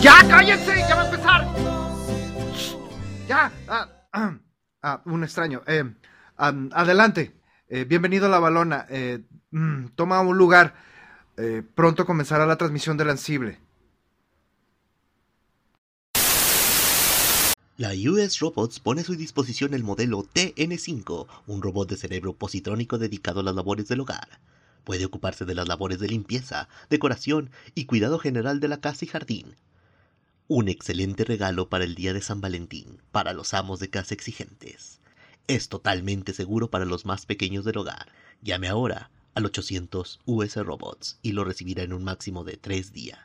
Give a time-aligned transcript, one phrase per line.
[0.00, 0.76] ¡Ya, cállense!
[0.88, 1.46] ¡Ya va a empezar!
[3.26, 3.52] Ya.
[3.66, 4.38] Ah, ah,
[4.82, 5.62] ah, un extraño.
[5.66, 5.84] Eh,
[6.36, 7.34] am, adelante.
[7.68, 8.86] Eh, bienvenido a la balona.
[8.88, 10.74] Eh, mm, toma un lugar.
[11.36, 13.60] Eh, pronto comenzará la transmisión del ansible.
[17.76, 22.98] La US Robots pone a su disposición el modelo TN5, un robot de cerebro positrónico
[22.98, 24.40] dedicado a las labores del hogar.
[24.82, 29.08] Puede ocuparse de las labores de limpieza, decoración y cuidado general de la casa y
[29.08, 29.54] jardín.
[30.48, 34.98] Un excelente regalo para el día de San Valentín, para los amos de casa exigentes.
[35.46, 38.10] Es totalmente seguro para los más pequeños del hogar.
[38.42, 43.18] Llame ahora al 800 US Robots y lo recibirá en un máximo de tres días.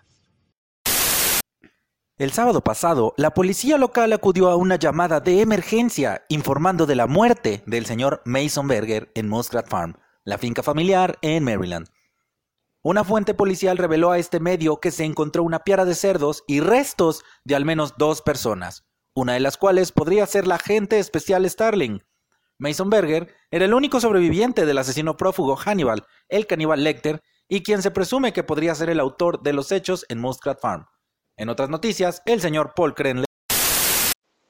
[2.17, 7.07] El sábado pasado, la policía local acudió a una llamada de emergencia informando de la
[7.07, 11.87] muerte del señor Mason Berger en Muskrat Farm, la finca familiar en Maryland.
[12.83, 16.59] Una fuente policial reveló a este medio que se encontró una piara de cerdos y
[16.59, 21.49] restos de al menos dos personas, una de las cuales podría ser la agente especial
[21.49, 22.03] Starling.
[22.59, 27.81] Mason Berger era el único sobreviviente del asesino prófugo Hannibal, el caníbal Lecter, y quien
[27.81, 30.85] se presume que podría ser el autor de los hechos en Muskrat Farm.
[31.35, 33.25] En otras noticias, el señor Paul Krenle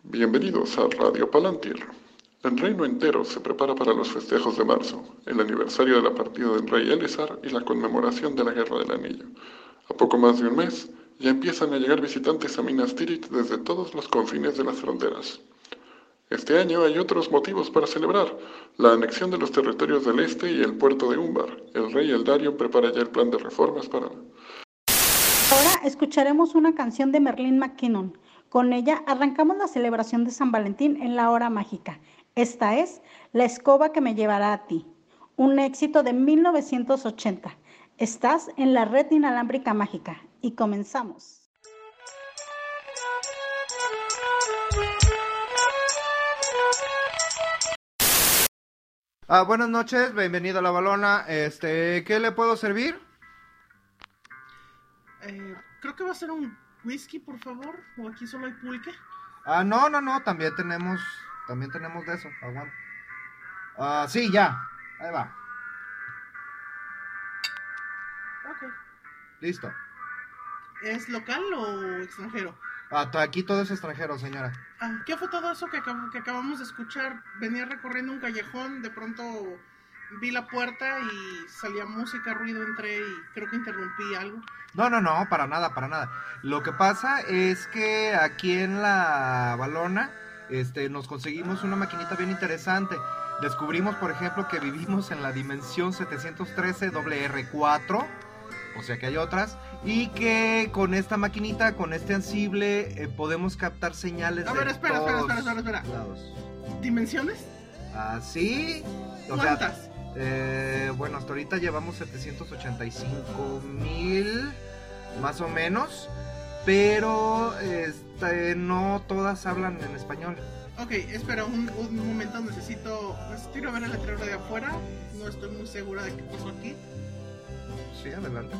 [0.03, 1.77] Bienvenidos a Radio Palantir.
[2.43, 6.49] El reino entero se prepara para los festejos de marzo, el aniversario de la partida
[6.49, 9.25] del rey Elezar y la conmemoración de la Guerra del Anillo.
[9.89, 13.57] A poco más de un mes, ya empiezan a llegar visitantes a Minas Tirith desde
[13.59, 15.39] todos los confines de las fronteras.
[16.33, 18.35] Este año hay otros motivos para celebrar,
[18.77, 21.61] la anexión de los territorios del este y el puerto de Umbar.
[21.75, 24.07] El rey Eldario prepara ya el plan de reformas para...
[24.07, 28.17] Ahora escucharemos una canción de Merlin McKinnon.
[28.49, 31.99] Con ella arrancamos la celebración de San Valentín en la hora mágica.
[32.33, 34.87] Esta es La escoba que me llevará a ti,
[35.35, 37.55] un éxito de 1980.
[37.99, 41.42] Estás en la red inalámbrica mágica y comenzamos.
[49.29, 51.23] Ah, buenas noches, bienvenido a la balona.
[51.29, 52.99] Este, ¿qué le puedo servir?
[55.21, 57.79] Eh, creo que va a ser un whisky, por favor.
[57.97, 58.91] O aquí solo hay pulque.
[59.45, 60.99] Ah, no, no, no, también tenemos,
[61.47, 62.27] también tenemos de eso.
[62.41, 62.73] Aguanta.
[63.77, 64.59] Ah, sí, ya.
[64.99, 65.33] Ahí va.
[68.51, 68.73] Ok.
[69.39, 69.73] Listo.
[70.81, 72.53] ¿Es local o extranjero?
[72.91, 74.53] Ah, aquí todo es extranjero, señora.
[74.79, 77.23] Ah, ¿Qué fue todo eso que, que acabamos de escuchar?
[77.39, 79.23] Venía recorriendo un callejón, de pronto
[80.21, 84.41] vi la puerta y salía música, ruido, entré y creo que interrumpí algo.
[84.73, 86.11] No, no, no, para nada, para nada.
[86.41, 90.11] Lo que pasa es que aquí en la balona
[90.49, 92.95] este, nos conseguimos una maquinita bien interesante.
[93.41, 98.05] Descubrimos, por ejemplo, que vivimos en la dimensión 713 WR4,
[98.77, 103.57] o sea que hay otras, y que con esta maquinita, con este ansible, eh, podemos
[103.57, 105.97] captar señales A de ver, espera, espera, todos espera, espera, espera.
[105.97, 106.19] lados.
[106.81, 107.37] ¿Dimensiones?
[109.29, 109.89] O sea, ¿Cuántas?
[110.15, 114.51] eh, bueno, hasta ahorita llevamos 785 mil,
[115.21, 116.09] más o menos,
[116.65, 120.35] pero este, no todas hablan en español.
[120.79, 124.71] Ok, espera un, un momento, necesito, necesito ir a ver el letrero de afuera.
[125.19, 126.75] No estoy muy segura de qué pasó aquí.
[128.01, 128.55] Sí, adelante.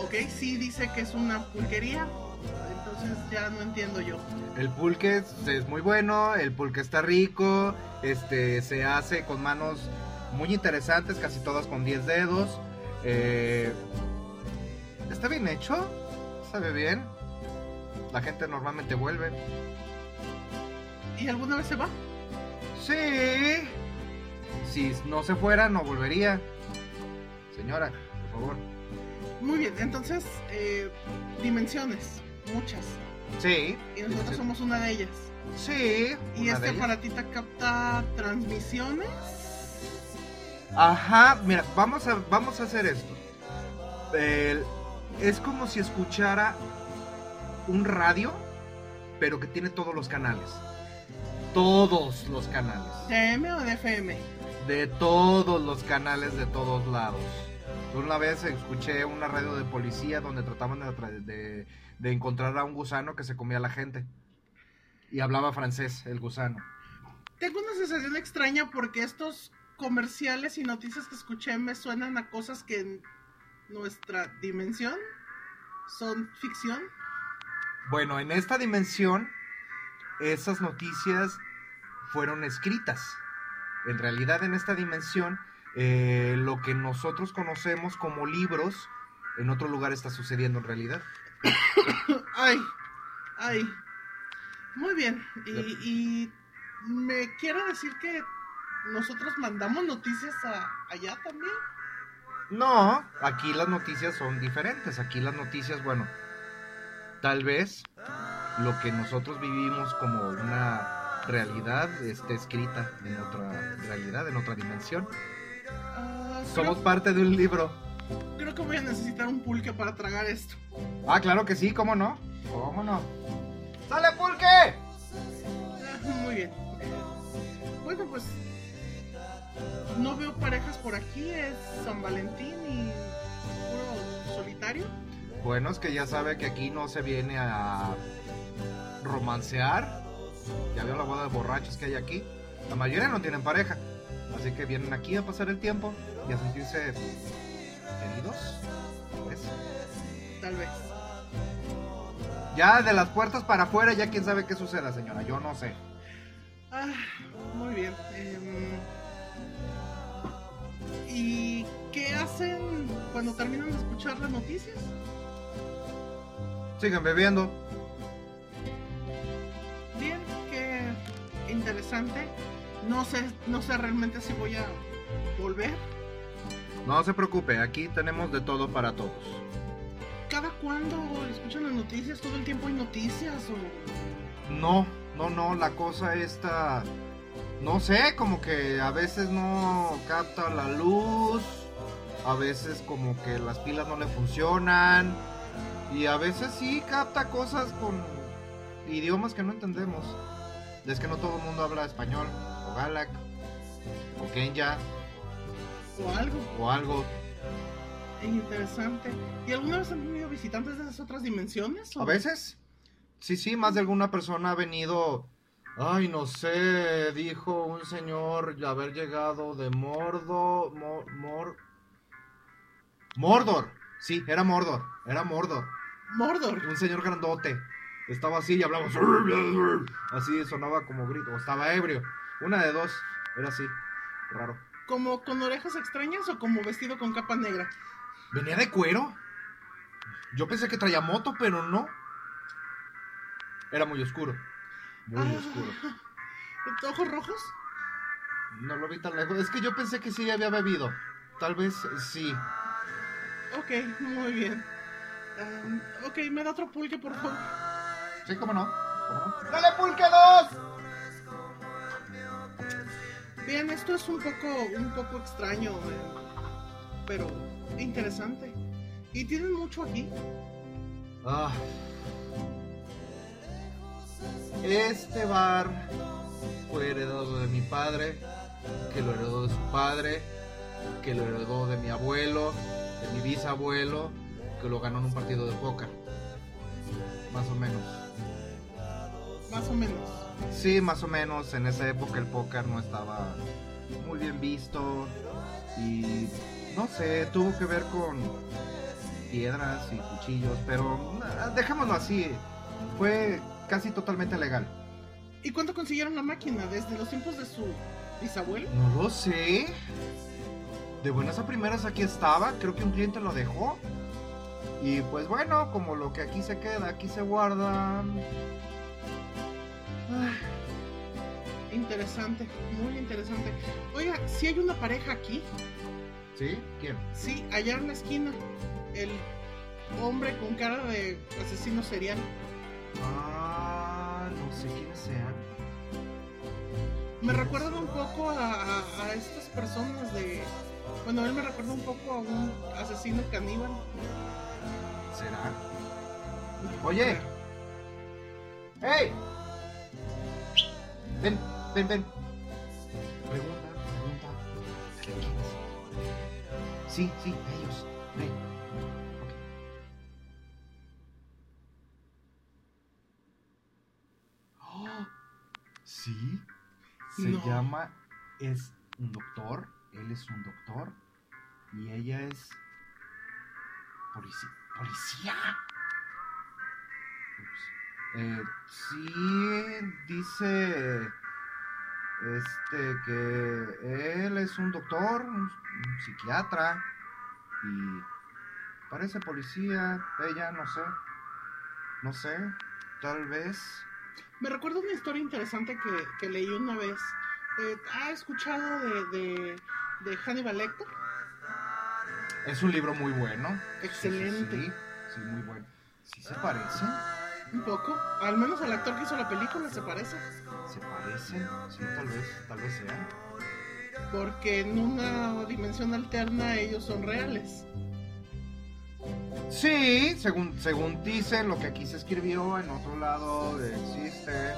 [0.00, 2.06] Ok, sí dice que es una pulquería.
[2.78, 4.16] Entonces ya no entiendo yo.
[4.56, 9.78] El pulque es, es muy bueno, el pulque está rico, este, se hace con manos
[10.32, 12.48] muy interesantes, casi todas con 10 dedos.
[13.04, 13.72] eh,
[15.10, 15.76] está bien hecho,
[16.50, 17.04] sabe bien.
[18.12, 19.30] La gente normalmente vuelve.
[21.18, 21.88] ¿Y alguna vez se va?
[22.82, 23.68] Sí.
[24.72, 26.40] Si no se fuera, no volvería.
[27.56, 27.90] Señora,
[28.32, 28.56] por favor.
[29.40, 30.90] Muy bien, entonces, eh,
[31.42, 32.20] dimensiones,
[32.54, 32.84] muchas.
[33.40, 33.76] Sí.
[33.96, 35.08] Y nosotros somos una de ellas.
[35.56, 36.16] Sí.
[36.36, 39.08] Y este aparatita capta transmisiones.
[40.76, 43.14] Ajá, mira, vamos a, vamos a hacer esto.
[44.16, 44.62] El-
[45.20, 46.54] es como si escuchara
[47.66, 48.32] un radio,
[49.18, 50.48] pero que tiene todos los canales.
[51.54, 53.08] Todos los canales.
[53.08, 54.16] ¿De M o de FM?
[54.68, 57.22] De todos los canales de todos lados.
[57.94, 60.80] Una vez escuché una radio de policía donde trataban
[61.24, 61.66] de,
[61.98, 64.04] de encontrar a un gusano que se comía a la gente.
[65.10, 66.58] Y hablaba francés, el gusano.
[67.38, 72.62] Tengo una sensación extraña porque estos comerciales y noticias que escuché me suenan a cosas
[72.62, 73.02] que en
[73.70, 74.96] nuestra dimensión
[75.98, 76.82] son ficción.
[77.90, 79.30] Bueno, en esta dimensión,
[80.20, 81.38] esas noticias
[82.12, 83.00] fueron escritas.
[83.86, 85.38] En realidad, en esta dimensión,
[85.74, 88.88] eh, lo que nosotros conocemos como libros,
[89.38, 91.02] en otro lugar está sucediendo en realidad.
[92.34, 92.60] Ay,
[93.38, 93.74] ay.
[94.74, 95.26] Muy bien.
[95.44, 95.50] Y,
[95.82, 96.32] y
[96.86, 98.22] me quiere decir que
[98.92, 101.52] nosotros mandamos noticias a, allá también.
[102.50, 104.98] No, aquí las noticias son diferentes.
[104.98, 106.06] Aquí las noticias, bueno,
[107.20, 107.82] tal vez
[108.60, 110.97] lo que nosotros vivimos como una
[111.28, 115.06] realidad esté escrita en otra realidad, en otra dimensión.
[116.54, 117.70] Somos creo, parte de un libro.
[118.38, 120.54] creo que voy a necesitar un pulque para tragar esto.
[121.06, 122.18] Ah, claro que sí, ¿cómo no?
[122.50, 123.00] ¿Cómo no?
[123.88, 124.74] ¡Sale pulque!
[126.22, 126.50] Muy bien.
[127.84, 128.24] Bueno, pues
[129.98, 131.54] no veo parejas por aquí, es
[131.84, 132.90] San Valentín y
[133.70, 134.86] puro solitario.
[135.44, 137.94] Bueno, es que ya sabe que aquí no se viene a
[139.02, 139.97] romancear.
[140.76, 142.22] Ya veo la boda de borrachos que hay aquí.
[142.68, 143.76] La mayoría no tienen pareja.
[144.38, 145.92] Así que vienen aquí a pasar el tiempo
[146.28, 146.92] y a sentirse
[148.00, 148.36] queridos.
[149.24, 149.40] pues.
[150.40, 150.68] Tal vez.
[152.56, 155.22] Ya de las puertas para afuera, ya quién sabe qué suceda, señora.
[155.22, 155.72] Yo no sé.
[156.70, 156.92] Ah,
[157.54, 157.94] muy bien.
[158.14, 158.78] Em,
[161.08, 164.76] ¿Y qué hacen cuando terminan de escuchar las noticias?
[166.80, 167.50] Siguen bebiendo.
[171.88, 172.28] Interesante.
[172.88, 174.66] No sé, no sé realmente si voy a
[175.40, 175.74] volver.
[176.86, 179.12] No se preocupe, aquí tenemos de todo para todos.
[180.30, 180.96] ¿Cada cuándo
[181.30, 182.20] escuchan las noticias?
[182.20, 183.34] ¿Todo el tiempo hay noticias?
[183.50, 184.52] O...
[184.52, 184.86] No,
[185.16, 186.82] no, no, la cosa esta...
[187.62, 191.42] No sé, como que a veces no capta la luz,
[192.24, 195.12] a veces como que las pilas no le funcionan,
[195.92, 198.00] y a veces sí capta cosas con
[198.88, 200.04] idiomas que no entendemos.
[200.88, 202.26] Es que no todo el mundo habla español,
[202.70, 203.10] o Galak,
[204.20, 204.78] o Kenya,
[206.02, 207.04] o algo o algo.
[208.22, 209.12] interesante.
[209.46, 211.96] ¿Y alguna vez han tenido visitantes de esas otras dimensiones?
[211.96, 212.58] o- A veces,
[213.20, 215.28] sí, sí, más de alguna persona ha venido.
[215.76, 220.72] Ay, no sé, dijo un señor haber llegado de Mordo.
[220.74, 221.56] Mor, Mor-
[223.16, 223.70] Mordor.
[224.00, 225.64] Sí, era Mordor, era Mordor.
[226.16, 226.64] Mordor.
[226.66, 227.56] Un señor grandote.
[228.08, 228.86] Estaba así y hablaba.
[230.12, 231.32] Así sonaba como grito.
[231.32, 232.02] O estaba ebrio.
[232.40, 232.90] Una de dos.
[233.36, 233.66] Era así.
[234.30, 234.58] Raro.
[234.86, 237.68] ¿Como con orejas extrañas o como vestido con capa negra?
[238.32, 239.14] ¿Venía de cuero?
[240.34, 241.86] Yo pensé que traía moto, pero no.
[243.70, 244.34] Era muy oscuro.
[245.06, 245.38] Muy Ah.
[245.38, 245.66] oscuro.
[246.90, 247.54] ¿Ojos rojos?
[248.60, 249.38] No lo vi tan lejos.
[249.38, 250.92] Es que yo pensé que sí había bebido.
[251.38, 251.74] Tal vez
[252.10, 252.34] sí.
[253.56, 253.70] Ok,
[254.00, 254.64] muy bien.
[255.38, 257.32] Am, ok, me da otro pulque, por favor.
[258.28, 258.70] Sí, cómo no.
[259.50, 260.48] ¡Dale, pulque 2!
[263.46, 267.26] Bien, esto es un poco, un poco extraño, eh, pero
[267.78, 268.52] interesante.
[269.14, 270.10] ¿Y tienen mucho aquí?
[271.24, 271.50] Ah.
[274.62, 275.70] Este bar
[276.70, 278.18] fue heredado de mi padre,
[278.92, 280.20] que lo heredó de su padre,
[281.02, 282.52] que lo heredó de mi abuelo,
[283.00, 284.10] de mi bisabuelo,
[284.60, 285.88] que lo ganó en un partido de póker.
[287.32, 288.07] Más o menos.
[289.50, 289.96] Más o menos.
[290.52, 291.54] Sí, más o menos.
[291.54, 293.34] En esa época el póker no estaba
[294.06, 295.06] muy bien visto.
[295.78, 296.28] Y
[296.76, 298.18] no sé, tuvo que ver con
[299.30, 300.58] piedras y cuchillos.
[300.66, 302.30] Pero ah, dejémoslo así.
[302.96, 304.66] Fue casi totalmente legal.
[305.42, 306.66] ¿Y cuánto consiguieron la máquina?
[306.66, 307.64] ¿Desde los tiempos de su
[308.20, 308.68] bisabuelo?
[308.70, 309.66] No lo sé.
[311.02, 312.52] De buenas a primeras aquí estaba.
[312.60, 313.78] Creo que un cliente lo dejó.
[314.82, 318.04] Y pues bueno, como lo que aquí se queda, aquí se guarda.
[321.72, 322.46] Interesante,
[322.82, 323.52] muy interesante.
[323.94, 325.42] Oiga, si hay una pareja aquí,
[326.36, 326.58] ¿Sí?
[326.80, 326.96] ¿Quién?
[327.14, 328.32] sí, allá en la esquina,
[328.94, 329.10] el
[330.02, 332.18] hombre con cara de asesino serial.
[333.02, 335.34] Ah, no sé quiénes sean.
[337.20, 340.40] Me recuerdan un poco a, a- a estas personas de...
[341.04, 343.70] Bueno, él me recuerda un poco a un asesino caníbal.
[345.16, 345.52] ¿Será?
[346.84, 347.18] Oye.
[348.80, 349.12] ¡Hey!
[351.22, 351.38] Ven,
[351.74, 352.04] ven, ven.
[353.28, 354.28] Pregunta, pregunta.
[354.96, 355.48] ¿De quiénes?
[356.88, 357.86] Sí, sí, ellos.
[358.16, 358.30] Ven.
[359.22, 359.32] Ok.
[364.60, 365.06] Oh,
[365.84, 366.40] ¿Sí?
[367.16, 367.44] Se No.
[367.46, 367.90] llama,
[368.40, 370.92] es un doctor, él es un doctor
[371.72, 372.48] y ella es
[374.14, 374.48] policía.
[374.76, 375.34] ¿Policía?
[377.40, 377.77] Ups.
[378.14, 379.14] Eh, sí,
[380.06, 381.12] dice
[382.38, 386.82] este que él es un doctor, un, un psiquiatra
[387.64, 388.02] y
[388.90, 390.80] parece policía, ella no sé,
[392.02, 392.36] no sé,
[393.02, 393.84] tal vez.
[394.40, 396.98] Me recuerda una historia interesante que, que leí una vez.
[397.60, 399.56] Eh, ¿Ha escuchado de, de,
[400.00, 400.86] de Hannibal Lecter?
[402.46, 403.60] Es un libro muy bueno.
[403.82, 404.56] Excelente.
[404.56, 404.72] Sí, sí,
[405.14, 405.66] sí, muy bueno.
[406.04, 406.88] Sí se parecen,
[407.52, 407.94] Un poco.
[408.20, 410.16] Al menos al actor que hizo la película se parece.
[410.72, 413.08] se parecen, sí, tal vez, tal vez sean.
[414.12, 417.64] Porque en una dimensión alterna ellos son reales.
[419.50, 424.52] Sí, según, según dicen, lo que aquí se escribió, en otro lado existe.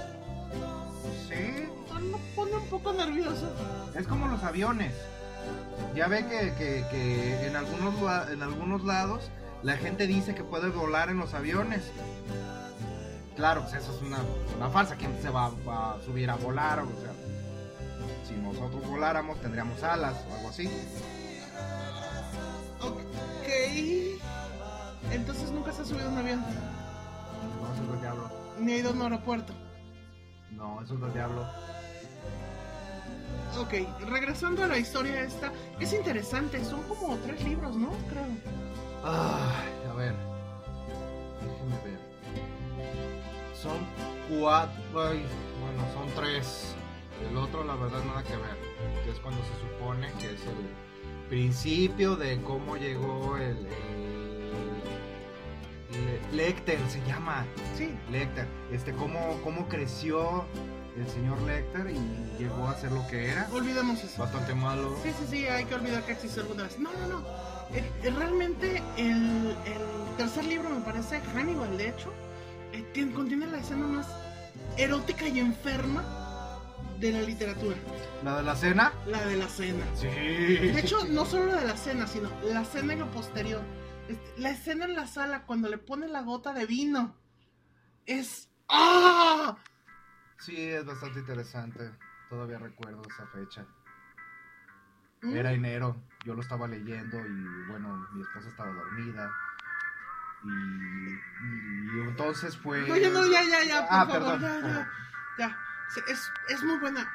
[1.28, 3.54] Sí, Me pone un poco nervioso.
[3.94, 4.94] es como los aviones.
[5.94, 7.94] Ya ve que, que- que en, algunos,
[8.30, 9.30] en algunos lados
[9.62, 11.82] la gente dice que puede volar en los aviones.
[13.40, 14.18] Claro, pues eso es una,
[14.54, 14.96] una farsa.
[14.96, 16.80] ¿Quién se va, va a subir a volar?
[16.80, 17.14] O sea,
[18.28, 20.66] si nosotros voláramos tendríamos alas o algo así.
[22.82, 23.48] Ok.
[25.10, 26.40] Entonces nunca se ha subido a un avión.
[26.40, 28.30] No, eso es del diablo.
[28.58, 29.54] Ni ha ido a un aeropuerto.
[30.50, 31.46] No, eso es del diablo.
[33.58, 33.72] Ok,
[34.06, 37.88] regresando a la historia esta, es interesante, son como tres libros, ¿no?
[38.10, 38.26] Creo.
[39.02, 40.14] Ay, a ver.
[41.40, 41.99] Déjenme ver.
[43.62, 43.78] Son
[44.28, 44.74] cuatro.
[44.92, 46.74] Bueno, son tres.
[47.28, 48.56] El otro, la verdad, nada que ver.
[49.04, 53.66] Que es cuando se supone que es el principio de cómo llegó el.
[53.66, 54.80] el-
[55.90, 57.44] Le- Lecter se llama.
[57.76, 58.46] Sí, Lecter.
[58.72, 60.44] Este, cómo, cómo creció
[60.96, 63.48] el señor Lecter y llegó a ser lo que era.
[63.52, 64.22] olvidemos eso.
[64.22, 64.96] Bastante malo.
[65.02, 66.78] Sí, sí, sí, hay que olvidar que existió alguna vez.
[66.78, 67.26] No, no, no.
[67.74, 67.84] Eh,
[68.16, 72.12] realmente el, el tercer libro, me parece, Hannibal, de hecho,
[72.72, 74.08] eh, tiene- contiene la escena más
[74.76, 76.04] erótica y enferma
[76.98, 77.76] de la literatura.
[78.22, 78.92] La de la cena.
[79.06, 79.84] La de la cena.
[79.94, 80.06] Sí.
[80.08, 83.62] De hecho, no solo la de la cena, sino la cena en lo posterior.
[84.08, 87.14] Este, La escena en la sala cuando le pone la gota de vino.
[88.06, 88.48] Es...
[88.68, 89.56] ¡Ah!
[90.38, 91.90] Sí, es bastante interesante.
[92.28, 93.64] Todavía recuerdo esa fecha.
[95.22, 95.36] Mm.
[95.36, 99.30] Era enero, yo lo estaba leyendo y bueno, mi esposa estaba dormida.
[100.44, 102.80] Y, y entonces fue...
[102.88, 104.88] No, ya, no, ya, ya, ya, por Ah, favor, perdón, ya, ya,
[105.38, 105.58] ya.
[106.08, 107.10] Es, es muy buena.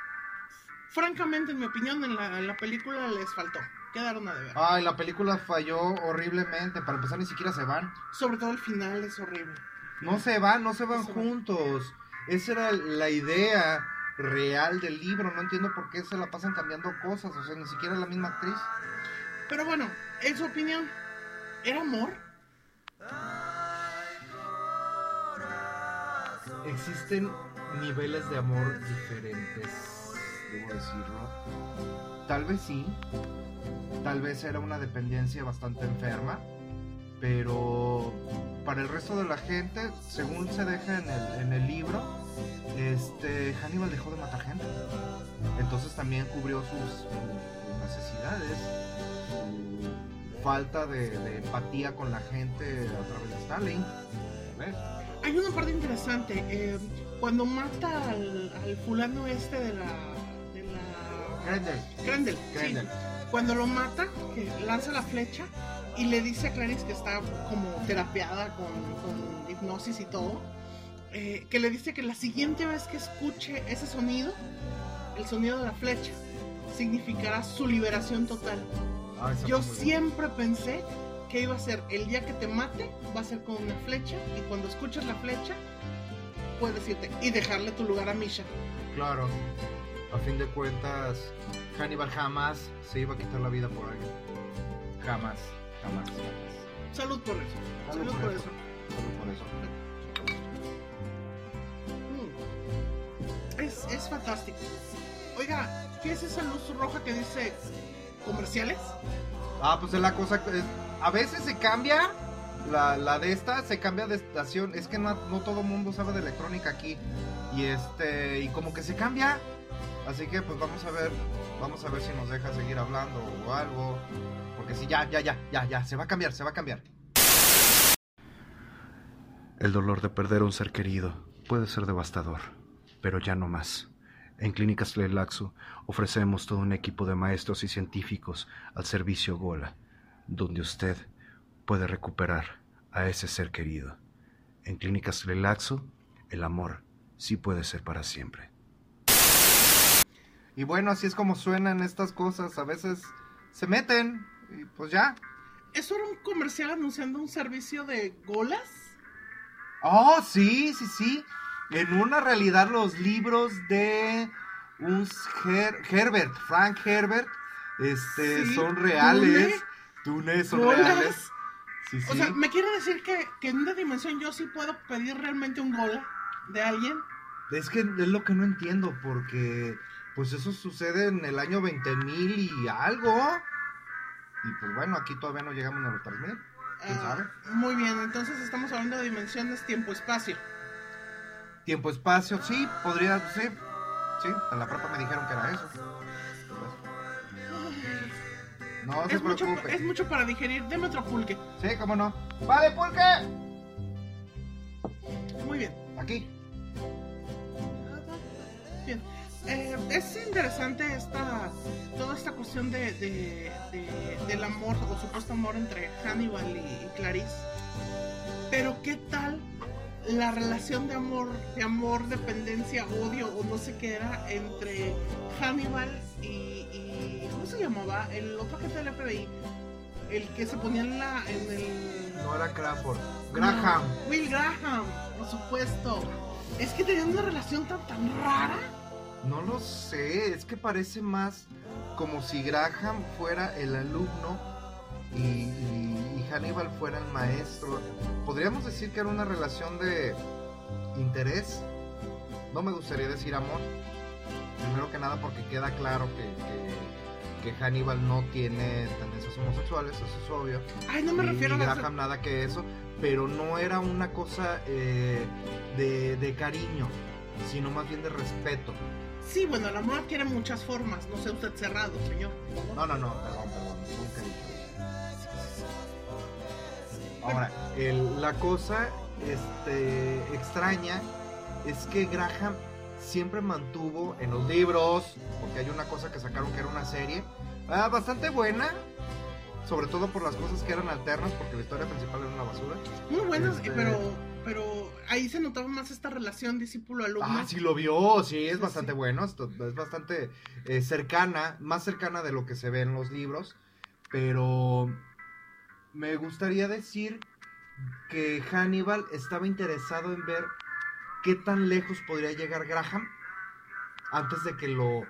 [0.89, 3.60] Francamente, en mi opinión, en la, en la película les faltó.
[3.94, 4.53] Quedaron a deber.
[4.55, 6.82] Ay, la película falló horriblemente.
[6.82, 7.94] Para empezar, ni siquiera se van.
[8.12, 9.53] Sobre todo el final es horrible.
[10.01, 11.24] No se van, no se van No se van.
[11.24, 11.94] juntos.
[12.27, 13.86] Esa era la idea
[14.17, 15.32] real del libro.
[15.34, 17.32] No entiendo por qué se la pasan cambiando cosas.
[17.36, 18.55] O sea, ni siquiera la misma actriz.
[19.48, 19.89] Pero bueno,
[20.22, 20.89] en su opinión,
[21.63, 22.13] ¿era amor?
[26.65, 27.31] Existen
[27.79, 29.69] niveles de amor diferentes,
[30.51, 32.25] debo decirlo.
[32.27, 32.85] Tal vez sí,
[34.03, 36.39] tal vez era una dependencia bastante enferma,
[37.21, 38.13] pero
[38.65, 42.01] para el resto de la gente, según se deja en el, en el libro,
[42.77, 44.65] este Hannibal dejó de matar gente.
[45.59, 47.05] Entonces también cubrió sus,
[47.85, 48.57] necesidades,
[50.45, 53.85] falta de, de empatía con la gente a través de Stalin.
[54.59, 54.75] ¿Ves?
[55.23, 56.35] Hay una parte interesante.
[56.49, 56.77] eh,
[57.19, 59.91] cuando mata al, al fulano este de la...
[60.53, 61.43] De la...
[61.47, 61.79] Grendel.
[62.05, 62.85] Grendel, Grendel.
[62.85, 62.91] sí.
[63.31, 65.45] Cuando lo mata, que lanza la flecha
[65.97, 68.67] y le dice a Clarice que está como terapiada con,
[69.01, 70.41] con hipnosis y todo,
[71.11, 74.31] eh, que le dice que la siguiente vez que escuche ese sonido,
[75.17, 76.11] el sonido de la flecha,
[76.77, 78.63] significará su liberación total.
[79.22, 80.84] Ah, Yo siempre pensé
[81.29, 84.17] que iba a ser el día que te mate, va a ser con una flecha
[84.38, 85.55] y cuando escuches la flecha,
[86.60, 88.43] puedes irte y dejarle tu lugar a Misha.
[88.95, 89.27] Claro.
[90.13, 91.17] A fin de cuentas,
[91.77, 94.10] Hannibal jamás se iba a quitar la vida por alguien.
[95.03, 95.38] Jamás,
[95.84, 96.93] jamás, jamás.
[96.93, 97.55] Salud por eso.
[97.91, 98.39] Salud Salud, por eso.
[98.39, 98.50] eso.
[98.95, 99.43] Solo por eso.
[103.57, 103.62] Mm.
[103.62, 104.57] Es, es fantástico.
[105.38, 107.51] Oiga, ¿qué es esa luz roja que dice
[108.25, 108.77] comerciales?
[109.62, 110.41] Ah, pues es la cosa.
[111.01, 112.10] A veces se cambia.
[112.72, 114.74] La, la de esta se cambia de estación.
[114.75, 116.98] Es que no, no todo el mundo sabe de electrónica aquí.
[117.55, 118.41] Y este.
[118.41, 119.38] Y como que se cambia.
[120.08, 121.12] Así que pues vamos a ver.
[121.62, 123.98] Vamos a ver si nos deja seguir hablando o algo.
[124.58, 125.86] Porque si ya, ya, ya, ya, ya.
[125.86, 126.84] Se va a cambiar, se va a cambiar.
[129.60, 132.41] El dolor de perder un ser querido puede ser devastador,
[133.01, 133.88] pero ya no más.
[134.37, 135.53] En Clínicas Tlelaxo
[135.85, 139.75] ofrecemos todo un equipo de maestros y científicos al servicio Gola,
[140.27, 140.97] donde usted
[141.65, 142.59] puede recuperar
[142.91, 143.97] a ese ser querido.
[144.65, 145.85] En Clínicas Tlelaxo,
[146.29, 146.83] el amor
[147.17, 148.49] sí puede ser para siempre.
[150.57, 152.57] Y bueno, así es como suenan estas cosas.
[152.57, 153.03] A veces
[153.51, 154.25] se meten
[154.57, 155.15] y pues ya.
[155.73, 158.69] ¿Eso era un comercial anunciando un servicio de golas?
[159.81, 161.25] Oh, sí, sí, sí.
[161.72, 164.29] En una realidad los libros de
[164.79, 165.05] un
[165.45, 167.27] Her- Herbert, Frank Herbert,
[167.79, 169.63] este, Sí, son reales.
[170.03, 171.31] Túnez son reales.
[171.89, 172.07] Sí, sí.
[172.12, 175.62] O sea, ¿me quiere decir que, que en una dimensión yo sí puedo pedir realmente
[175.62, 176.05] un gola
[176.50, 176.98] de alguien?
[177.51, 179.77] Es que es lo que no entiendo, porque
[180.15, 183.15] pues eso sucede en el año 20.000 y algo.
[184.43, 186.39] Y pues bueno, aquí todavía no llegamos a los 3.000.
[186.84, 187.25] ¿Quién Ah, sabe?
[187.55, 190.38] Muy bien, entonces estamos hablando de dimensiones tiempo-espacio.
[191.65, 193.41] Tiempo, espacio, sí, podría, sí.
[194.22, 195.69] Sí, en la prepa me dijeron que era eso.
[198.86, 199.75] No se Es mucho, preocupe.
[199.75, 200.63] es mucho para digerir.
[200.65, 201.36] Deme otro pulque.
[201.62, 202.13] Sí, cómo no.
[202.45, 203.01] Vale, pulque.
[205.45, 205.74] Muy bien.
[206.00, 206.29] Aquí.
[208.86, 209.01] Bien.
[209.48, 211.51] Eh, es interesante esta
[211.98, 216.89] toda esta cuestión de, de- de- del amor o supuesto amor entre Hannibal y, y
[216.95, 217.36] Clarice.
[218.51, 219.39] Pero qué tal
[220.09, 224.93] la relación de amor, de amor, dependencia, odio o no sé qué era entre
[225.39, 225.89] Hannibal
[226.21, 228.07] y, y- ¿cómo se llamaba?
[228.13, 229.27] El otro jefe del FBI,
[230.12, 232.97] el que se ponía en la en el No era Crawford.
[233.33, 233.81] Graham.
[233.83, 234.85] no, Will Graham,
[235.17, 236.03] por supuesto.
[236.59, 238.57] Es que tenían una relación tan tan rara.
[239.27, 241.45] No lo sé, es que parece más
[241.97, 244.38] como si Graham fuera el alumno
[245.15, 245.94] y, y-
[246.27, 247.79] y Hannibal fuera el maestro.
[248.25, 250.15] Podríamos decir que era una relación de
[250.98, 251.62] interés.
[252.53, 253.60] No me gustaría decir amor.
[254.63, 256.96] Primero que nada porque queda claro que, que-
[257.44, 260.62] que Hannibal no tiene tendencias homosexuales, eso es obvio.
[260.89, 262.66] Ay, no me refiero a Graham nada que eso,
[263.00, 265.24] pero no era una cosa eh,
[265.77, 266.88] de, de cariño,
[267.51, 268.74] sino más bien de respeto.
[269.27, 271.07] Sí, bueno, el amor adquiere muchas formas.
[271.07, 272.31] No sea usted cerrado, señor.
[272.75, 274.22] No, no, no, perdón, perdón, nunca.
[277.25, 278.90] Ahora, el- la cosa
[279.25, 281.01] este, extraña
[281.66, 282.53] es que Graham
[283.00, 287.24] siempre mantuvo en los libros, porque hay una cosa que sacaron que era una serie,
[287.70, 288.70] ah, bastante buena,
[289.68, 292.75] sobre todo por las cosas que eran alternas, porque la historia principal era una basura.
[293.09, 293.98] Muy buenas, Este- pero,
[294.44, 297.25] pero ahí se notaba más esta relación discípulo-alumno.
[297.27, 298.98] Ah, sí lo vio, sí, es Sí, bastante sí.
[298.98, 300.29] bueno, esto- es bastante
[300.66, 303.55] eh, cercana, más cercana de lo que se ve en los libros,
[304.11, 304.90] pero
[305.96, 307.20] me gustaría decir
[308.10, 310.46] que Hannibal estaba interesado en ver
[311.24, 313.10] qué tan lejos podría llegar Graham
[314.12, 315.03] antes de que lo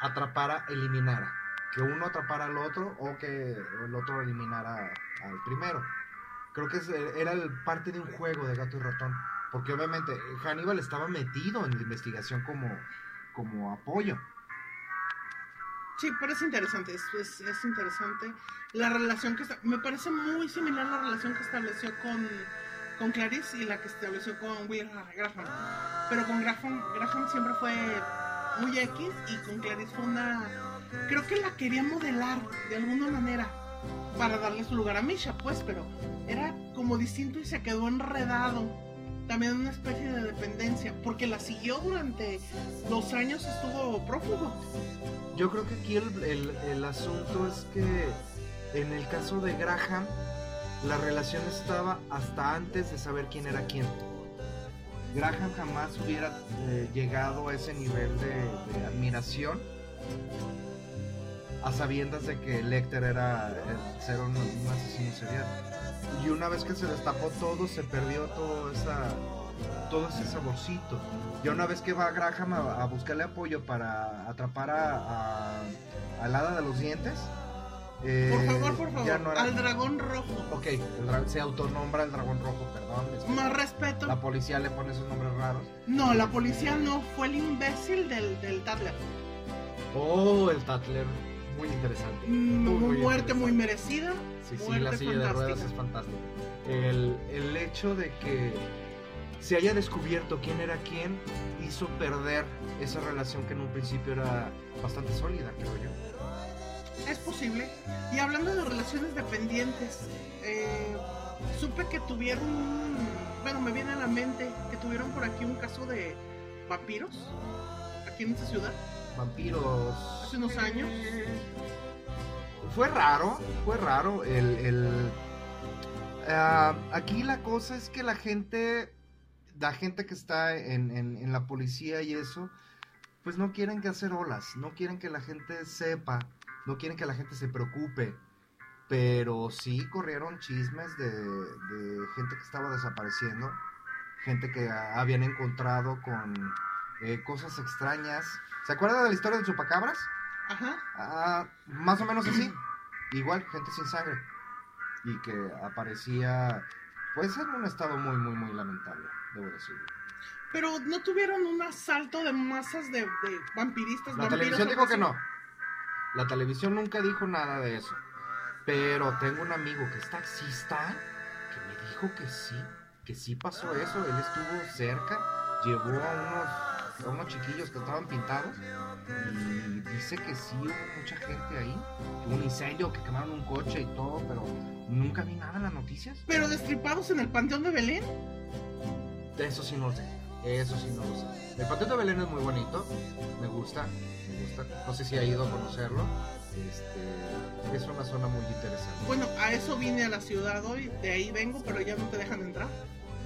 [0.00, 1.32] atrapara, eliminara.
[1.74, 4.90] Que uno atrapara al otro o que el otro eliminara
[5.22, 5.84] al primero.
[6.54, 6.80] Creo que
[7.20, 7.32] era
[7.66, 9.14] parte de un juego de gato y ratón.
[9.52, 12.74] Porque obviamente Hannibal estaba metido en la investigación como,
[13.34, 14.18] como apoyo.
[15.98, 18.32] Sí, es interesante, es, es- es interesante
[18.74, 22.28] la relación que está, me parece muy similar la relación que estableció con,
[22.98, 25.46] con Clarice y la que estableció con Will Graham.
[26.10, 27.74] Pero con Graham, Graham siempre fue
[28.60, 30.44] muy X y con Clarice fue una,
[31.08, 33.48] creo que la quería modelar de alguna manera
[34.18, 35.86] para darle su lugar a Misha, pues, pero
[36.28, 38.85] era como distinto y se quedó enredado.
[39.28, 42.38] También una especie de dependencia, porque la siguió durante
[42.88, 44.52] dos años, estuvo prófugo.
[45.36, 48.08] Yo creo que aquí el, el- el asunto es que
[48.80, 50.04] en el caso de Graham,
[50.86, 53.86] la relación estaba hasta antes de saber quién era quién.
[55.14, 56.30] Graham jamás hubiera
[56.68, 59.58] eh, llegado a ese nivel de, admiración
[61.64, 65.65] a sabiendas de que Lecter era el ser un, un asesino serial.
[66.24, 69.04] Y una vez que se destapó todo, se perdió todo, esa,
[69.90, 70.98] todo ese saborcito.
[71.44, 75.60] Ya una vez que va Graham a, a buscarle apoyo para atrapar a,
[76.22, 77.18] al hada de los dientes.
[78.04, 80.32] eh, Por favor, por favor, no era- al dragón rojo.
[80.52, 83.34] Ok, el dra- se autonombra el dragón rojo, perdón.
[83.36, 84.06] Más respeto.
[84.06, 85.62] La policía le pone esos nombres raros.
[85.86, 88.94] No, la policía no, fue el imbécil del, del Tadler.
[89.94, 91.06] Oh, el Tatler.
[91.56, 92.26] Muy interesante.
[92.26, 93.34] Mm, Muy, muy muerte interesante.
[93.34, 94.12] muy merecida.
[94.48, 95.66] Sí, sí, muerte la silla de ruedas fantástica.
[95.66, 96.18] es fantástica.
[96.68, 98.52] El, el hecho de que
[99.40, 101.18] se haya descubierto quién era quién
[101.66, 102.44] hizo perder
[102.80, 104.50] esa relación que en un principio era
[104.82, 105.90] bastante sólida, creo yo.
[107.10, 107.68] Es posible.
[108.12, 110.00] Y hablando de relaciones dependientes,
[110.42, 110.96] eh,
[111.60, 112.96] supe que tuvieron,
[113.42, 116.14] bueno, me viene a la mente que tuvieron por aquí un caso de
[116.68, 117.28] vampiros.
[118.12, 118.72] aquí en esta ciudad
[119.16, 119.94] Vampiros.
[120.26, 120.90] Hace unos años.
[122.74, 124.24] Fue raro, fue raro.
[124.24, 125.12] El,
[126.28, 128.92] ah, aquí la cosa es que la gente,
[129.60, 132.50] la gente que está en, la policía y eso,
[133.22, 136.18] pues no quieren que hacer olas, no quieren que la gente sepa,
[136.66, 138.14] no quieren que la gente se preocupe.
[138.88, 141.08] Pero sí corrieron chismes de,
[142.14, 143.52] gente que estaba desapareciendo,
[144.24, 146.52] gente que habían encontrado con
[147.02, 148.26] eh, cosas extrañas.
[148.66, 149.98] ¿Se acuerda de la historia del chupacabras?
[150.48, 150.76] Ajá.
[150.96, 152.52] Ah, más o menos así.
[153.12, 154.20] Igual, gente sin sangre.
[155.04, 156.64] Y que aparecía,
[157.14, 159.86] pues en un estado muy, muy, muy lamentable, debo decirlo.
[160.52, 164.16] Pero no tuvieron un asalto de masas de, de vampiristas.
[164.16, 165.14] La televisión dijo que no.
[166.14, 167.94] La televisión nunca dijo nada de eso.
[168.64, 170.96] Pero tengo un amigo que es taxista
[171.52, 172.60] que me dijo que sí,
[173.04, 174.04] que sí pasó eso.
[174.04, 175.20] Él estuvo cerca,
[175.64, 176.48] llevó a unos,
[177.04, 181.76] a unos chiquillos que estaban pintados y dice que sí hubo mucha gente ahí.
[182.22, 184.44] que hubo un incendio, que quemaron un coche y todo, pero
[184.88, 186.18] nunca vi nada en las noticias.
[186.26, 188.04] Pero destripados en el Panteón de Belén.
[189.38, 190.04] Eso sí no lo sé.
[190.44, 191.62] Eso sí no lo sé.
[191.62, 192.86] El Panteón de Belén es muy bonito.
[193.40, 193.86] Me gusta.
[194.30, 194.86] Me gusta.
[194.86, 196.04] No sé si ha ido a conocerlo.
[196.68, 199.06] Este, es una zona muy interesante.
[199.06, 200.90] Bueno, a eso vine a la ciudad hoy.
[201.02, 202.68] De ahí vengo, pero ya no te dejan entrar.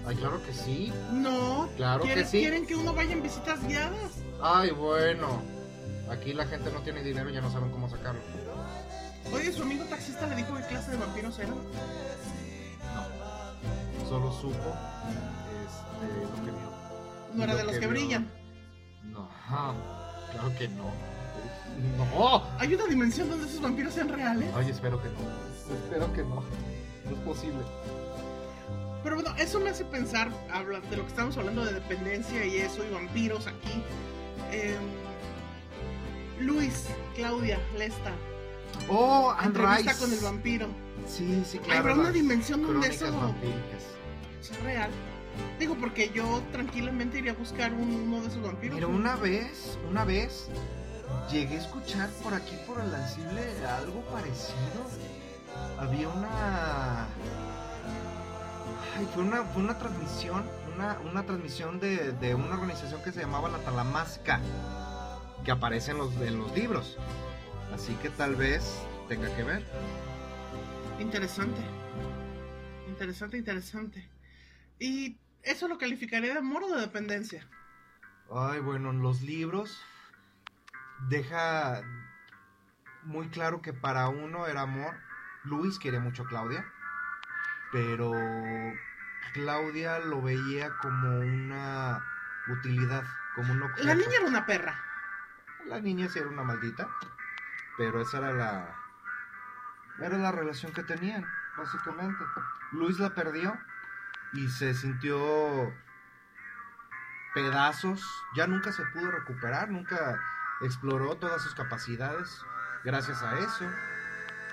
[0.07, 0.93] Ay, claro que sí.
[1.13, 1.69] No.
[1.77, 2.41] Claro que sí.
[2.41, 4.13] quieren que uno vaya en visitas guiadas.
[4.43, 5.43] Ay, bueno.
[6.11, 8.21] Aquí la gente no tiene dinero y ya no saben cómo sacarlo.
[9.33, 11.55] Oye, su amigo taxista le dijo qué clase de vampiros eran.
[12.95, 14.09] No.
[14.09, 14.75] Solo supo
[15.65, 16.71] este, lo que vio.
[17.35, 17.91] No era de los que vio.
[17.91, 18.31] brillan.
[19.05, 19.29] No.
[20.33, 20.91] Claro que no.
[21.97, 22.43] No.
[22.59, 24.51] ¿Hay una dimensión donde esos vampiros sean reales?
[24.57, 25.75] Ay, espero que no.
[25.75, 26.43] Espero que no.
[27.05, 27.61] No es posible.
[29.03, 32.59] Pero bueno, eso me hace pensar, habla de lo que estamos hablando de dependencia y
[32.59, 33.83] eso, y vampiros aquí.
[34.53, 34.77] Em,
[36.47, 38.13] Luis, Claudia, Lesta,
[38.89, 39.95] Oh, Anne Rice.
[39.99, 40.69] con el vampiro.
[41.07, 41.81] Sí, sí, claro.
[41.81, 43.83] ¿Habrá una dimensión donde eso vampíricas.
[44.41, 44.91] sea real?
[45.59, 48.75] Digo, porque yo tranquilamente iría a buscar un- uno de esos vampiros.
[48.75, 50.49] Mira, una vez, una vez,
[51.31, 54.85] llegué a escuchar por aquí, por el Lancible, algo parecido.
[55.79, 57.07] Había una...
[58.97, 63.21] Ay, fue una, fue una transmisión, una, una transmisión de, de una organización que se
[63.21, 64.41] llamaba La Talamasca,
[65.45, 66.99] que aparece en los, en los libros.
[67.73, 69.67] Así que tal vez tenga que ver.
[70.99, 71.61] Interesante.
[72.89, 74.11] Interesante, interesante.
[74.79, 77.49] ¿Y eso lo calificaría de amor o de dependencia?
[78.33, 79.81] Ay, bueno, en los libros
[81.09, 81.83] deja
[83.05, 84.95] muy claro que para uno era amor.
[85.45, 86.67] Luis quería mucho a Claudia,
[87.73, 88.13] pero
[89.33, 92.05] Claudia lo veía como una
[92.49, 93.05] utilidad,
[93.35, 93.87] como un objeto.
[93.87, 94.85] La niña era una perra.
[95.67, 96.89] La niña sí era una maldita,
[97.77, 98.77] pero esa era la
[100.01, 102.25] era la relación que tenían, básicamente.
[102.73, 103.59] Luis la perdió
[104.33, 105.75] y se sintió
[107.35, 108.03] pedazos,
[108.35, 110.21] ya nunca se pudo recuperar, nunca
[110.63, 112.45] exploró todas sus capacidades
[112.85, 113.71] gracias a eso.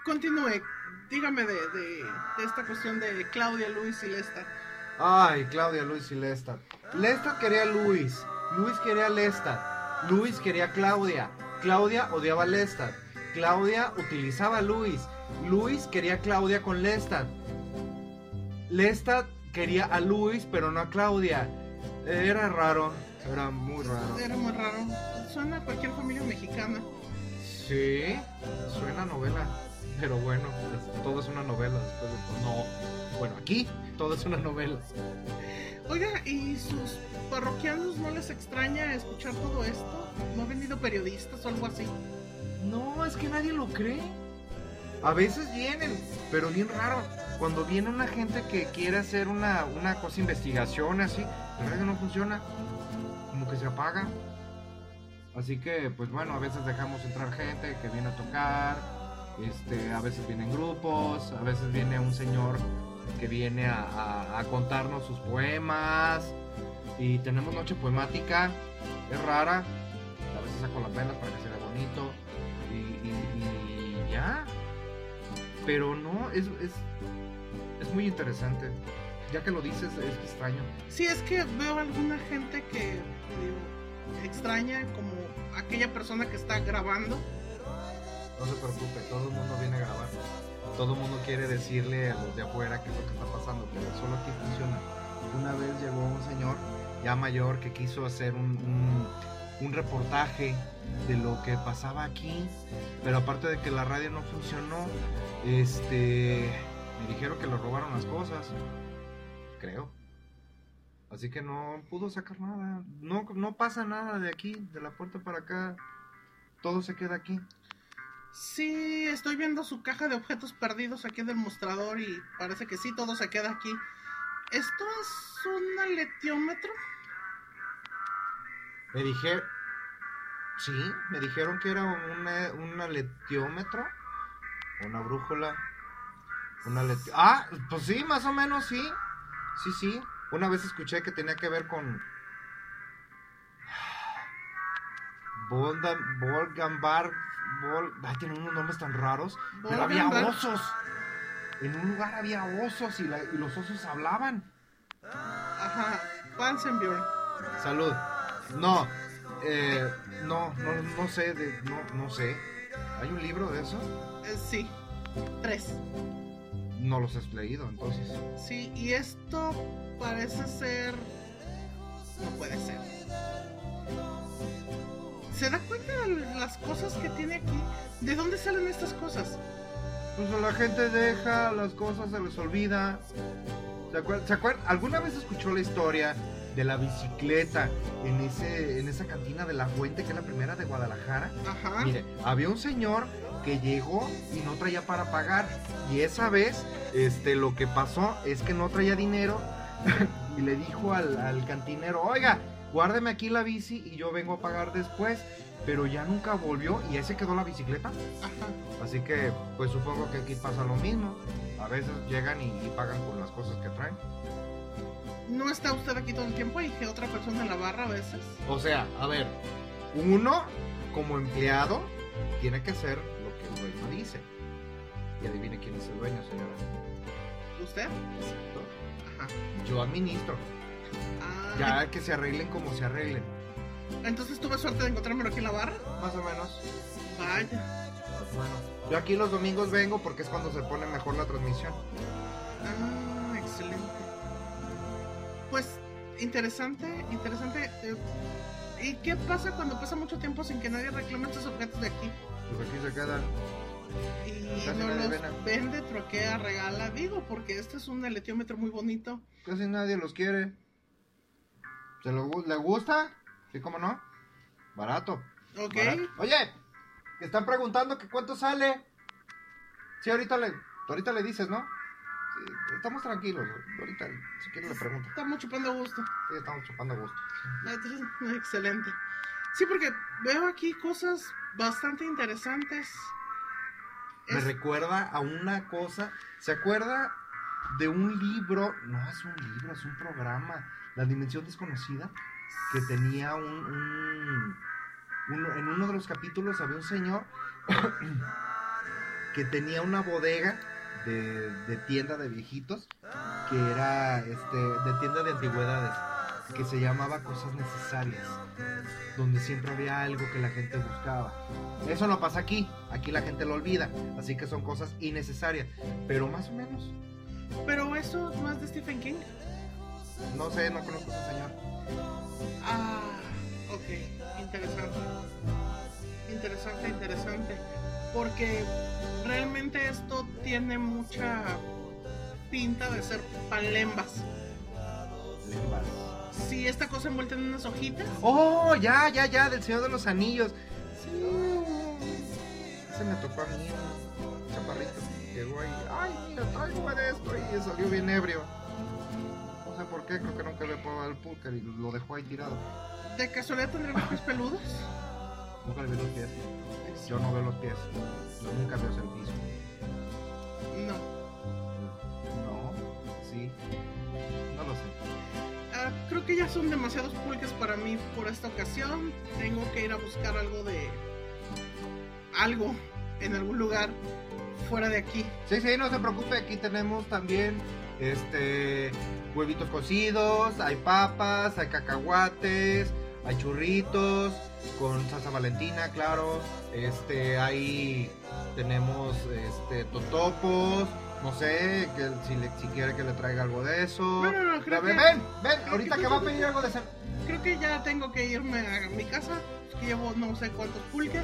[0.05, 0.63] Continúe,
[1.11, 2.05] dígame de, de,
[2.45, 4.45] esta cuestión de Claudia, Luis y Lesta.
[4.99, 6.61] Ay, Claudia, Luis y Lestat.
[6.95, 8.25] Lestat quería Luis.
[8.57, 10.11] Luis quería a Lestat.
[10.11, 11.31] Luis quería Claudia.
[11.61, 12.93] Claudia odiaba a Lestat.
[13.35, 15.01] Claudia utilizaba a Luis.
[15.49, 17.27] Luis quería Claudia con Lestat.
[18.71, 21.49] Lestat quería a Luis, pero no a Claudia.
[22.07, 22.93] Era raro.
[23.31, 24.19] Era muy raro.
[24.19, 24.79] Era muy raro.
[25.33, 26.81] Suena a cualquier familia mexicana.
[27.43, 28.17] Sí,
[28.79, 29.47] suena a novela.
[30.01, 30.45] Pero bueno,
[31.03, 32.39] todo es una novela después de todo.
[32.43, 33.19] No.
[33.19, 34.79] Bueno, aquí todo es una novela.
[35.89, 36.99] Oiga, ¿y sus
[37.31, 40.13] parroquianos no les extraña escuchar todo esto?
[40.37, 41.87] ¿No han venido periodistas o algo así?
[42.65, 44.01] No, es que nadie lo cree.
[45.03, 45.99] A veces vienen,
[46.31, 47.03] pero bien raro.
[47.39, 51.97] Cuando viene una gente que quiere hacer una, una cosa investigación así, la radio no
[51.97, 52.41] funciona.
[53.59, 54.09] Se apaga.
[55.37, 58.77] Así que, pues bueno, a veces dejamos entrar gente que viene a tocar.
[59.43, 62.59] Este, a veces vienen grupos, a veces viene un señor
[63.19, 66.33] que viene a, contarnos sus poemas.
[66.99, 68.51] Y tenemos noche poemática,
[69.11, 69.59] es rara.
[69.59, 72.11] A veces saco las velas para que se vea bonito.
[72.71, 72.75] Y,
[73.09, 74.45] y- y ya.
[75.65, 76.73] Pero no, es, es,
[77.81, 78.71] es muy interesante.
[79.33, 80.61] Ya que lo dices, es extraño.
[80.91, 83.01] Sí, es que veo alguna gente que
[83.41, 85.11] digo, extraña como
[85.57, 87.19] aquella persona que está grabando.
[88.39, 90.09] No se preocupe, todo el mundo viene a grabar.
[90.77, 93.69] Todo el mundo quiere decirle a los de afuera qué es lo que está pasando,
[93.73, 94.79] pero solo aquí funciona.
[95.39, 96.57] Una vez llegó un señor
[97.05, 98.59] ya mayor que quiso hacer un,
[99.61, 100.57] un- reportaje
[101.07, 102.49] de lo que pasaba aquí,
[103.05, 104.87] pero aparte de que la radio no funcionó,
[105.47, 106.51] este,
[107.01, 108.45] me dijeron que le robaron las cosas,
[109.61, 109.89] creo.
[111.13, 112.83] Así que no pudo sacar nada.
[113.01, 115.77] No, no pasa nada de aquí, de la puerta para acá.
[116.63, 117.39] todo se queda aquí.
[118.33, 122.95] Sí, estoy viendo su caja de objetos perdidos aquí del mostrador y parece que sí,
[122.95, 123.71] todo se queda aquí.
[124.53, 126.71] ¿Esto es un aletiómetro?
[128.95, 129.43] Me dije,
[130.59, 130.73] sí,
[131.11, 133.85] me dijeron que era un, eh, un aletiómetro,
[134.87, 135.55] una brújula,
[136.67, 138.83] un aleti- Ah, pues sí, más o menos sí,
[139.65, 140.03] sí, sí.
[140.33, 142.03] Una vez escuché que tenía que ver con
[145.49, 146.01] Volgan,
[147.61, 147.93] Vol...
[148.03, 149.37] Ay, tienen unos nombres tan raros.
[149.63, 150.61] Pero había osos.
[151.61, 154.43] En un lugar había osos y, la- y los osos hablaban.
[155.05, 156.01] Ajá,
[156.37, 157.03] Pansenbjörn.
[157.63, 157.93] Salud.
[158.57, 158.89] No,
[159.45, 159.93] eh,
[160.25, 162.37] no, no, no sé, de, no, no sé.
[163.01, 164.23] ¿Hay un libro de eso?
[164.25, 164.71] Eh, sí,
[165.43, 165.75] tres.
[166.83, 168.09] No los has leído, entonces.
[168.37, 169.53] Sí, y esto
[170.01, 170.95] parece ser...
[172.23, 172.79] No puede ser.
[175.33, 177.63] ¿Se da cuenta de las cosas que tiene aquí?
[178.01, 179.39] ¿De dónde salen estas cosas?
[180.17, 182.99] Pues la gente deja las cosas, se les olvida.
[184.27, 184.65] ¿Se acuerdan?
[184.67, 186.17] ¿Alguna vez escuchó la historia
[186.55, 187.69] de la bicicleta
[188.05, 191.31] en, ese, en esa cantina de la Fuente, que es la primera de Guadalajara?
[191.47, 191.85] Ajá.
[191.85, 193.07] Mire, había un señor
[193.45, 195.47] que llegó y no traía para pagar.
[195.93, 199.41] Y esa vez, este, lo que pasó es que no traía dinero
[200.37, 202.39] y le dijo al, al cantinero, oiga,
[202.73, 205.19] guárdeme aquí la bici y yo vengo a pagar después.
[205.65, 207.91] Pero ya nunca volvió y ahí se quedó la bicicleta.
[208.21, 208.83] Ajá.
[208.83, 211.15] Así que, pues supongo que aquí pasa lo mismo.
[211.61, 213.95] A veces llegan y, y pagan con las cosas que traen.
[215.33, 217.89] ¿No está usted aquí todo el tiempo y que otra persona en la barra a
[217.89, 218.21] veces?
[218.49, 219.27] O sea, a ver,
[219.95, 220.43] uno
[220.95, 221.81] como empleado
[222.43, 224.21] tiene que hacer lo que el dueño dice.
[225.23, 226.51] Y adivine quién es el dueño, señora.
[227.63, 227.85] ¿Usted?
[228.21, 228.61] Exacto.
[229.19, 229.29] Ajá.
[229.67, 230.35] Yo administro.
[231.23, 233.23] Ah, Ya que se arreglen como se arreglen.
[234.05, 235.75] Entonces tuve suerte de encontrármelo aquí en la barra.
[236.03, 236.61] Más o menos.
[237.19, 237.91] Vaya.
[238.35, 238.55] Bueno,
[238.91, 241.73] yo aquí los domingos vengo porque es cuando se pone mejor la transmisión.
[242.65, 243.79] Ah, excelente.
[245.53, 245.79] Pues
[246.19, 247.71] interesante, interesante.
[247.83, 247.95] eh,
[248.81, 252.11] ¿Y qué pasa cuando pasa mucho tiempo sin que nadie reclame estos objetos de aquí?
[252.57, 253.21] Pues aquí se quedan.
[254.27, 256.89] Y Casi no los vende, troquea, regala.
[256.89, 259.21] Digo, porque este es un heletiómetro muy bonito.
[259.45, 260.55] Casi nadie los quiere.
[262.03, 263.15] ¿Se lo, le gusta?
[263.53, 264.01] Sí, cómo no.
[264.75, 265.23] Barato.
[265.59, 265.75] Ok.
[265.77, 266.03] Barato.
[266.17, 266.35] Oye,
[267.19, 268.83] que están preguntando que cuánto sale.
[270.01, 270.51] Sí, ahorita le,
[270.89, 271.63] ahorita le dices, ¿no?
[272.35, 273.47] Sí, estamos tranquilos.
[273.79, 274.07] Ahorita,
[274.43, 275.09] si quieres le pregunto.
[275.09, 276.05] Estamos chupando gusto.
[276.31, 277.17] Sí, estamos chupando gusto.
[277.67, 278.91] Ah, entonces, Excelente.
[279.55, 279.93] Sí, porque
[280.25, 282.95] veo aquí cosas bastante interesantes.
[284.29, 286.11] Me Es- recuerda a una cosa.
[286.39, 287.15] ¿Se acuerda
[287.79, 288.75] de un libro?
[288.87, 290.65] No es un libro, es un programa.
[290.95, 292.09] La Dimensión Desconocida.
[292.73, 293.45] Que tenía un.
[293.45, 294.57] un-
[295.29, 297.25] un- en uno de los capítulos había un señor
[299.35, 300.59] que tenía una bodega
[301.07, 302.89] de, de tienda de viejitos.
[303.51, 305.93] Que era este, de tienda de antigüedades.
[306.57, 308.27] Que se llamaba Cosas Necesarias.
[309.17, 311.33] Donde siempre había algo que la gente buscaba.
[311.89, 312.69] Eso no pasa aquí.
[312.91, 313.91] Aquí la gente lo olvida.
[314.19, 315.67] Así que son cosas innecesarias.
[316.09, 316.91] Pero más o menos.
[317.67, 319.17] Pero eso no es de Stephen King.
[320.37, 321.51] No sé, no conozco a ese señor.
[322.65, 323.01] Ah,
[323.71, 324.99] ok, interesante.
[326.31, 327.57] Interesante, interesante.
[328.13, 328.65] Porque
[329.25, 331.43] realmente esto tiene mucha
[332.51, 334.23] pinta de ser palembas.
[335.49, 335.87] Lembas.
[336.49, 338.07] Sí, esta cosa envuelta en unas hojitas.
[338.21, 340.53] Oh, ya, ya, ya, del Señor de los Anillos.
[341.03, 341.11] Sí.
[342.95, 343.69] Ese me tocó a mí,
[344.21, 344.93] un chaparrito.
[345.35, 348.43] Llegó ahí, ay, mira, traigo de esto y salió bien ebrio.
[349.67, 352.23] No sé por qué, creo que nunca había probado el pulque y lo dejó ahí
[352.23, 352.57] tirado.
[353.17, 354.61] ¿De casualidad tendremos pies peludos?
[355.67, 356.29] Nunca le vi los pies.
[357.09, 357.75] Yo no veo los pies.
[358.43, 359.33] Yo nunca veo el piso.
[360.87, 360.95] No.
[362.45, 362.73] No,
[363.31, 363.51] sí.
[364.57, 364.81] No lo sé.
[365.75, 369.13] Ah, creo que ya son demasiados pulques para mí por esta ocasión.
[369.39, 370.91] Tengo que ir a buscar algo de.
[372.39, 372.75] algo
[373.21, 373.91] en algún lugar
[374.69, 375.25] fuera de aquí.
[375.49, 377.57] Sí, sí, no se preocupe, aquí tenemos también
[378.01, 378.91] este
[379.35, 382.93] huevitos cocidos, hay papas, hay cacahuates,
[383.25, 384.33] hay churritos
[384.79, 386.41] con salsa valentina, claro.
[386.73, 388.11] Este, hay
[388.57, 390.89] tenemos este totopos,
[391.23, 394.03] no sé, que si le si quiere que le traiga algo de eso.
[394.03, 396.45] No, no, no, creo ven, que- ven, ven, creo ahorita que que va a pedir
[396.45, 396.83] algo de ser.
[397.27, 399.41] Creo que ya tengo que irme a mi casa.
[399.81, 401.23] Que llevo no sé cuántos pulques.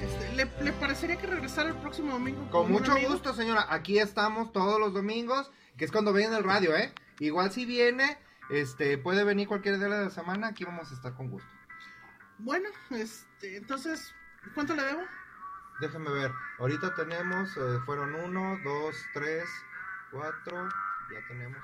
[0.00, 2.48] Este, ¿le, le parecería que regresara el próximo domingo?
[2.50, 3.66] Con un mucho gusto, señora.
[3.68, 6.92] Aquí estamos todos los domingos, que es cuando viene el radio, ¿eh?
[7.18, 8.16] Igual si viene,
[8.50, 11.48] este, puede venir cualquier día de la semana, aquí vamos a estar con gusto.
[12.42, 14.14] Bueno, este, entonces
[14.54, 15.02] ¿Cuánto le debo?
[15.80, 16.32] Déjenme ver.
[16.58, 19.44] Ahorita tenemos, eh, fueron uno, dos, tres,
[20.10, 20.68] cuatro.
[21.12, 21.58] Ya tenemos.